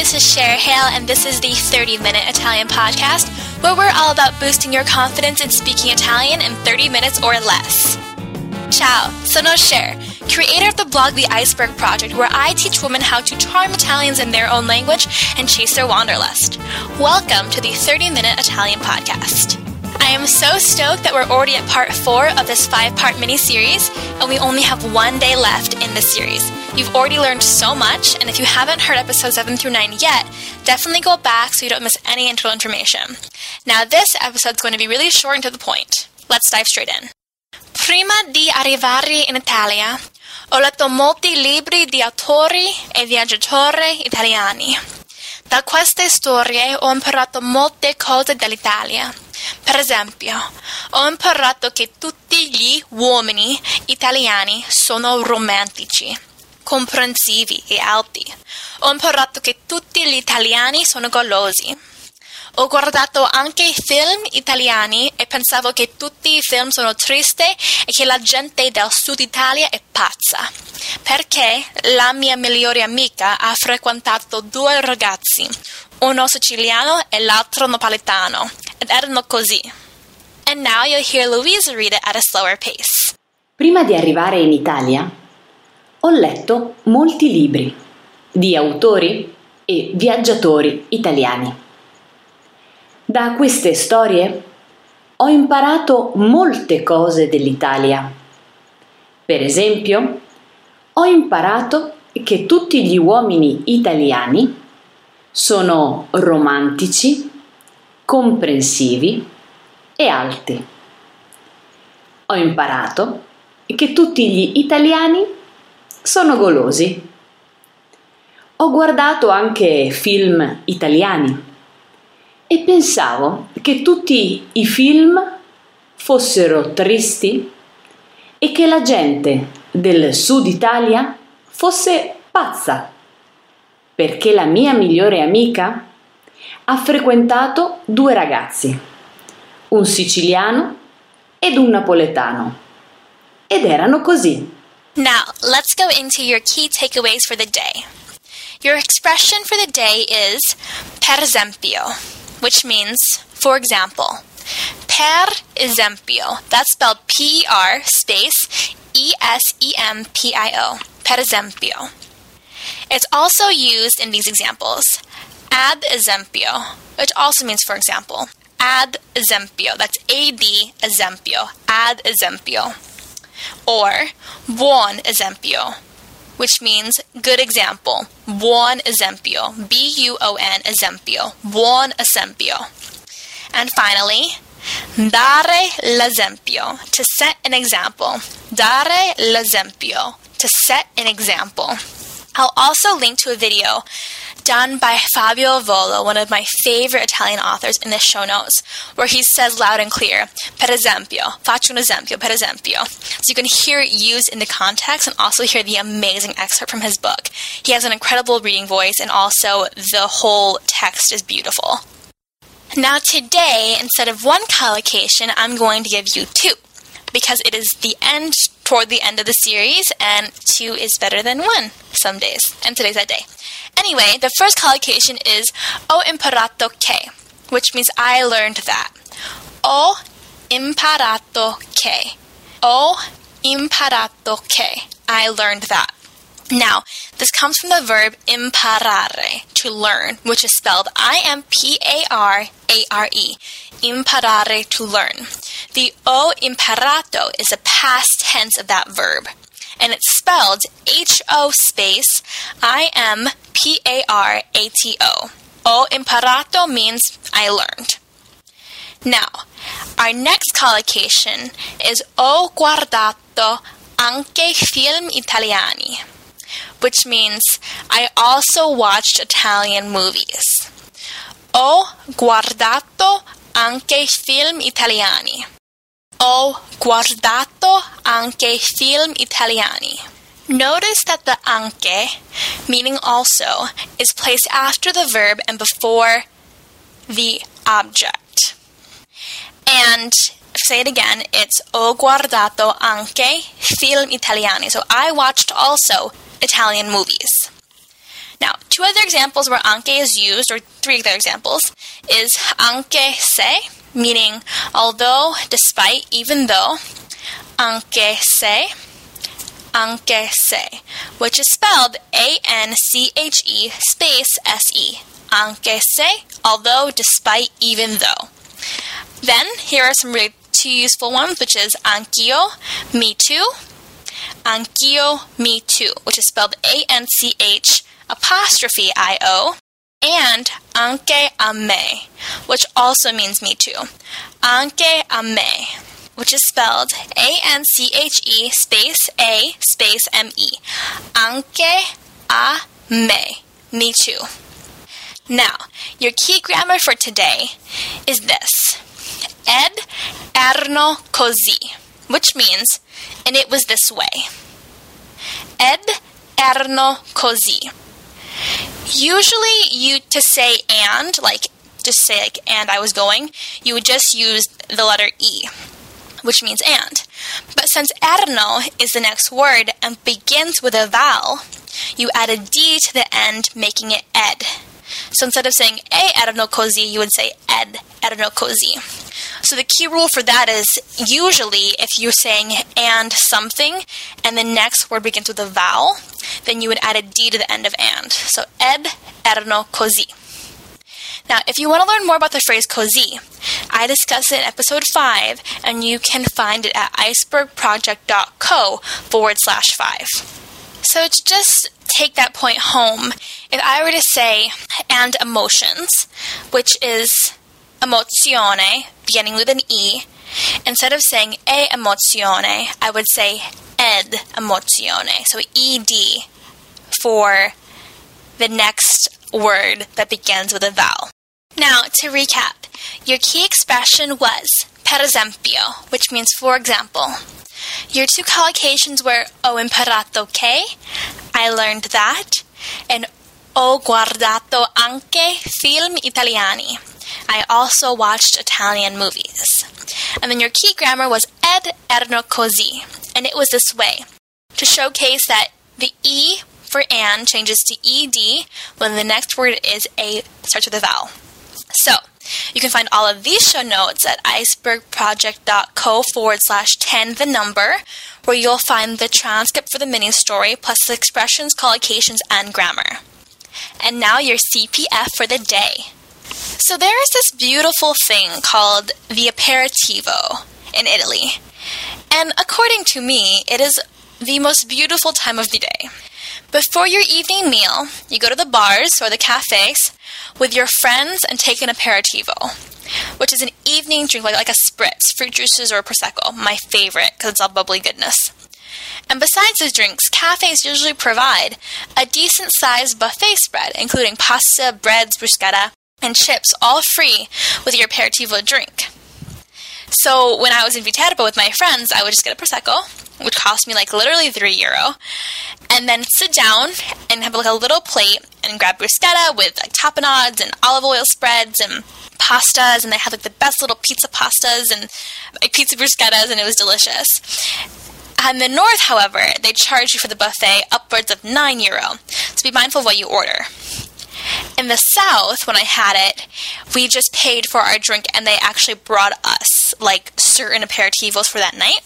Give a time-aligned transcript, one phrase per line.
[0.00, 3.28] this is Cher Hale, and this is the 30 Minute Italian Podcast,
[3.62, 7.98] where we're all about boosting your confidence in speaking Italian in 30 minutes or less.
[8.74, 13.20] Ciao, sono Cher, creator of the blog The Iceberg Project, where I teach women how
[13.20, 16.58] to charm Italians in their own language and chase their wanderlust.
[16.98, 19.59] Welcome to the 30 Minute Italian Podcast.
[20.10, 23.36] I am so stoked that we're already at part four of this five part mini
[23.36, 26.50] series, and we only have one day left in this series.
[26.74, 30.26] You've already learned so much, and if you haven't heard episodes 7 through 9 yet,
[30.64, 33.14] definitely go back so you don't miss any intro information.
[33.64, 36.08] Now, this episode's going to be really short and to the point.
[36.28, 37.08] Let's dive straight in.
[37.70, 39.96] Prima di arrivare in Italia,
[40.48, 44.76] ho letto molti libri di autori e viaggiatori italiani.
[45.46, 49.14] Da queste storie ho imparato molte cose dell'Italia.
[49.62, 50.52] Per esempio,
[50.90, 56.16] ho imparato che tutti gli uomini italiani sono romantici,
[56.62, 58.24] comprensivi e alti.
[58.80, 61.76] Ho imparato che tutti gli italiani sono golosi.
[62.54, 68.04] Ho guardato anche film italiani e pensavo che tutti i film sono tristi e che
[68.04, 70.50] la gente del sud Italia è pazza.
[71.02, 75.48] Perché la mia migliore amica ha frequentato due ragazzi,
[76.00, 78.48] uno siciliano e l'altro napoletano,
[78.78, 79.60] ed erano così.
[80.44, 83.14] And now you'll hear Louise read it at a slower pace.
[83.54, 85.08] Prima di arrivare in Italia,
[86.00, 87.74] ho letto molti libri
[88.32, 89.34] di autori
[89.66, 91.54] e viaggiatori italiani.
[93.04, 94.42] Da queste storie
[95.16, 98.10] ho imparato molte cose dell'Italia.
[99.26, 100.20] Per esempio,
[100.94, 101.92] ho imparato
[102.24, 104.56] che tutti gli uomini italiani
[105.30, 107.30] sono romantici,
[108.04, 109.26] comprensivi
[109.96, 110.64] e alti.
[112.26, 113.24] Ho imparato
[113.66, 115.24] che tutti gli italiani
[116.02, 117.08] sono golosi.
[118.56, 121.44] Ho guardato anche film italiani
[122.46, 125.38] e pensavo che tutti i film
[125.94, 127.50] fossero tristi
[128.38, 132.89] e che la gente del sud Italia fosse pazza,
[134.00, 135.86] perché la mia migliore amica
[136.64, 138.78] ha frequentato due ragazzi,
[139.68, 140.76] un siciliano
[141.38, 142.58] ed un napoletano,
[143.46, 144.50] ed erano così.
[144.94, 147.84] Now, let's go into your key takeaways for the day.
[148.62, 150.56] Your expression for the day is
[151.04, 151.82] per esempio.
[152.40, 152.96] which means,
[153.28, 154.22] for example,
[154.86, 156.40] per esempio.
[156.48, 160.78] That's spelled P E R space E S E M P I O.
[161.04, 161.90] Per esempio.
[162.90, 164.84] It's also used in these examples.
[165.52, 168.28] Ad esempio, which also means for example.
[168.58, 169.76] Ad esempio.
[169.76, 171.50] That's A D esempio.
[171.68, 172.74] Ad esempio.
[173.66, 174.10] Or
[174.46, 175.76] buon esempio,
[176.36, 178.06] which means good example.
[178.26, 179.54] Buon esempio.
[179.68, 179.74] B
[180.08, 181.32] U O N esempio.
[181.42, 182.66] Buon esempio.
[183.54, 184.36] And finally,
[184.96, 186.78] dare l'esempio.
[186.90, 188.20] To set an example.
[188.54, 190.16] Dare l'esempio.
[190.38, 191.78] To set an example.
[192.36, 193.82] I'll also link to a video
[194.44, 198.62] done by Fabio Volo, one of my favorite Italian authors, in the show notes,
[198.94, 202.86] where he says loud and clear, per esempio, faccio un esempio, per esempio.
[202.86, 206.70] So you can hear it used in the context and also hear the amazing excerpt
[206.70, 207.28] from his book.
[207.62, 211.80] He has an incredible reading voice, and also the whole text is beautiful.
[212.76, 216.54] Now, today, instead of one collocation, I'm going to give you two
[217.12, 218.32] because it is the end
[218.70, 222.76] toward the end of the series, and two is better than one some days, and
[222.76, 223.26] today's that day.
[223.76, 225.50] Anyway, the first collocation is
[225.90, 227.10] Ho imparato che,
[227.48, 228.92] which means I learned that.
[229.64, 229.96] Ho
[230.50, 232.12] imparato che.
[232.62, 232.96] Ho
[233.42, 234.82] imparato che.
[235.08, 235.90] I learned that.
[236.50, 236.82] Now,
[237.18, 242.04] this comes from the verb imparare, to learn, which is spelled I M P A
[242.10, 243.36] R A R E.
[243.82, 245.26] Imparare, to learn.
[245.74, 249.28] The Ho imparato is a past tense of that verb
[249.80, 252.22] and it's spelled H O space
[252.62, 255.30] I M P A R A T O.
[255.64, 257.98] Ho imparato means I learned.
[259.04, 259.46] Now,
[259.98, 261.50] our next collocation
[261.84, 263.60] is Ho guardato
[263.98, 265.98] anche film italiani,
[266.80, 267.42] which means
[267.90, 270.70] I also watched Italian movies.
[271.54, 271.86] Ho
[272.16, 273.22] guardato
[273.54, 275.44] anche film italiani.
[276.20, 279.98] Ho guardato anche film italiani.
[280.48, 282.18] Notice that the anche,
[282.68, 283.68] meaning also,
[283.98, 286.24] is placed after the verb and before
[287.08, 288.54] the object.
[289.66, 290.12] And
[290.56, 294.70] say it again, it's ho guardato anche film italiani.
[294.70, 297.50] So I watched also Italian movies.
[298.40, 301.60] Now, Two other examples where anche is used, or three other examples,
[302.08, 304.42] is anche se, meaning
[304.74, 306.76] although, despite, even though,
[307.58, 308.68] anche se,
[309.74, 310.80] anche se,
[311.18, 315.00] which is spelled A N C H E space S E.
[315.32, 318.28] Anche se, although, despite, even though.
[319.20, 322.50] Then, here are some really two useful ones, which is anch'io,
[322.94, 323.46] me too,
[324.44, 329.56] anch'io, me too, which is spelled A N C H apostrophe I O,
[330.02, 332.08] and anche a me,
[332.46, 333.88] which also means me too.
[334.42, 335.68] Anche a me,
[336.14, 340.48] which is spelled A N C H E space A space M E.
[341.14, 341.94] Anche
[342.30, 343.42] a me,
[343.72, 344.18] me too.
[345.28, 345.56] Now,
[345.98, 347.50] your key grammar for today
[348.06, 348.78] is this
[349.46, 349.72] Ed
[350.34, 351.76] erno così,
[352.08, 352.80] which means,
[353.26, 354.28] and it was this way.
[355.58, 355.84] Ed
[356.36, 357.70] erano così.
[358.92, 361.46] Usually, you to say and, like
[361.82, 363.30] just say like and I was going,
[363.62, 365.48] you would just use the letter e,
[366.22, 367.02] which means and.
[367.56, 371.40] But since erano is the next word and begins with a vowel,
[371.96, 374.44] you add a d to the end, making it ed.
[375.12, 376.12] So instead of saying e
[376.48, 378.80] così, you would say ed così.
[379.44, 383.82] So the key rule for that is usually if you're saying and something
[384.24, 385.96] and the next word begins with a vowel,
[386.44, 388.12] then you would add a d to the end of and.
[388.12, 388.86] So ed
[389.24, 390.06] così.
[391.28, 393.20] Now, if you want to learn more about the phrase così,
[393.70, 399.68] I discuss it in episode 5, and you can find it at icebergproject.co forward slash
[399.76, 400.08] 5.
[400.82, 403.12] So, to just take that point home,
[403.50, 404.50] if I were to say
[404.88, 406.06] and emotions,
[406.50, 407.32] which is
[407.80, 410.02] emozione, beginning with an E,
[410.66, 413.42] instead of saying e emozione, I would say
[413.78, 415.24] ed emozione.
[415.26, 416.24] So ed
[417.02, 417.52] for
[418.38, 421.10] the next word that begins with a vowel.
[421.56, 422.68] Now, to recap,
[423.06, 427.14] your key expression was per esempio, which means for example.
[427.90, 430.64] Your two collocations were oh, ho imparato che,
[431.34, 432.42] I learned that,
[432.88, 433.06] and
[433.56, 436.78] ho guardato anche film italiani.
[437.28, 439.64] I also watched Italian movies.
[440.22, 442.84] And then your key grammar was ed erano così,
[443.16, 444.04] and it was this way
[444.56, 445.48] to showcase that
[445.78, 448.46] the E for and changes to ed
[448.78, 451.10] when the next word is a starts with a vowel.
[451.74, 451.92] So,
[452.54, 457.76] you can find all of these show notes at icebergproject.co forward slash 10 the number,
[458.24, 462.98] where you'll find the transcript for the mini story plus the expressions, collocations, and grammar.
[463.82, 465.92] And now your CPF for the day.
[466.32, 470.44] So there is this beautiful thing called the aperitivo
[470.78, 471.40] in Italy.
[472.12, 473.80] And according to me, it is
[474.20, 475.88] the most beautiful time of the day.
[476.52, 479.92] Before your evening meal, you go to the bars or the cafes
[480.36, 482.34] with your friends and take an aperitivo,
[483.20, 486.34] which is an evening drink like, like a spritz, fruit juices, or prosecco.
[486.34, 488.32] My favorite because it's all bubbly goodness.
[489.08, 491.56] And besides the drinks, cafes usually provide
[491.96, 495.70] a decent sized buffet spread, including pasta, breads, bruschetta,
[496.02, 497.28] and chips, all free
[497.64, 498.88] with your aperitivo drink.
[499.90, 502.86] So when I was in Viterbo with my friends, I would just get a prosecco,
[503.24, 504.94] which cost me like literally three euro,
[505.68, 506.70] and then sit down
[507.10, 511.04] and have like a little plate and grab bruschetta with like tapenades and olive oil
[511.04, 511.82] spreads and
[512.18, 514.88] pastas, and they had like the best little pizza pastas and
[515.42, 517.08] like pizza bruschettas, and it was delicious.
[518.28, 522.48] In the north, however, they charge you for the buffet upwards of 9 euro, so
[522.48, 523.46] be mindful of what you order.
[524.56, 526.28] In the south, when I had it,
[526.74, 531.38] we just paid for our drink and they actually brought us like certain aperitivos for
[531.38, 531.82] that night.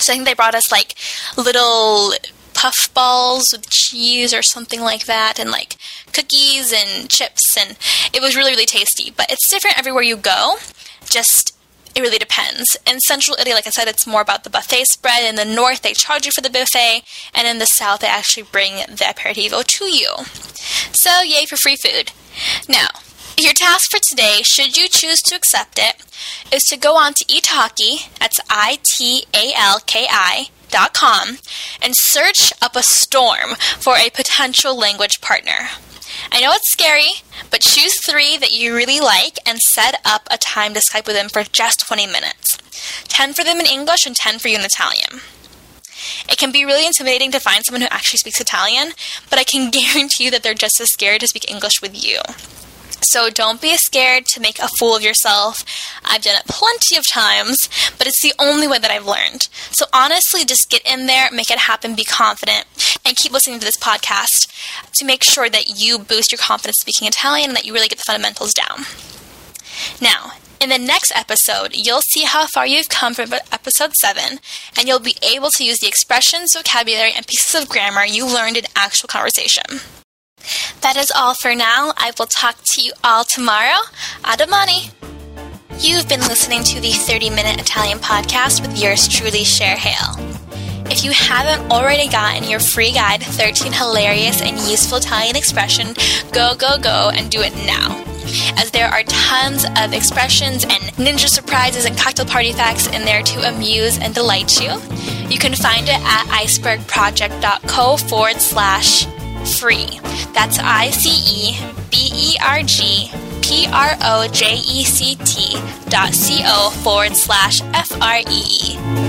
[0.00, 0.94] So I think they brought us like
[1.36, 2.12] little
[2.54, 5.76] puff balls with cheese or something like that, and like
[6.12, 7.76] cookies and chips, and
[8.12, 9.12] it was really, really tasty.
[9.16, 10.56] But it's different everywhere you go.
[11.04, 11.54] Just
[11.94, 12.76] it really depends.
[12.86, 15.24] In Central Italy, like I said, it's more about the buffet spread.
[15.24, 17.02] In the north, they charge you for the buffet,
[17.34, 20.14] and in the south, they actually bring the aperitivo to you.
[20.92, 22.12] So, yay for free food.
[22.68, 22.88] Now,
[23.44, 25.96] your task for today, should you choose to accept it,
[26.52, 31.38] is to go on to Italki, that's I T A L K I, dot com,
[31.80, 35.68] and search up a storm for a potential language partner.
[36.32, 40.38] I know it's scary, but choose three that you really like and set up a
[40.38, 42.58] time to Skype with them for just 20 minutes
[43.08, 45.20] 10 for them in English and 10 for you in Italian.
[46.28, 48.92] It can be really intimidating to find someone who actually speaks Italian,
[49.30, 52.20] but I can guarantee you that they're just as scared to speak English with you.
[53.00, 55.64] So don't be scared to make a fool of yourself.
[56.04, 57.56] I've done it plenty of times,
[57.96, 59.48] but it's the only way that I've learned.
[59.70, 62.66] So honestly, just get in there, make it happen, be confident,
[63.04, 64.50] and keep listening to this podcast
[64.94, 67.98] to make sure that you boost your confidence speaking Italian and that you really get
[67.98, 68.84] the fundamentals down.
[70.00, 74.40] Now, in the next episode, you'll see how far you've come from episode 7,
[74.76, 78.56] and you'll be able to use the expressions, vocabulary, and pieces of grammar you learned
[78.56, 79.80] in actual conversation.
[80.80, 81.92] That is all for now.
[81.96, 83.78] I will talk to you all tomorrow.
[84.24, 84.90] A domani.
[85.80, 90.16] You've been listening to the 30 Minute Italian Podcast with yours truly, Cher Hale.
[90.90, 95.94] If you haven't already gotten your free guide, 13 Hilarious and Useful Italian Expression,
[96.32, 98.04] go, go, go and do it now.
[98.56, 103.22] As there are tons of expressions and ninja surprises and cocktail party facts in there
[103.22, 104.70] to amuse and delight you.
[105.28, 109.06] You can find it at icebergproject.co forward slash
[109.48, 110.00] free.
[110.34, 111.56] That's I C E
[111.90, 113.10] B E R G
[113.42, 118.24] P R O J E C T dot C O forward slash F R E
[118.26, 119.07] E.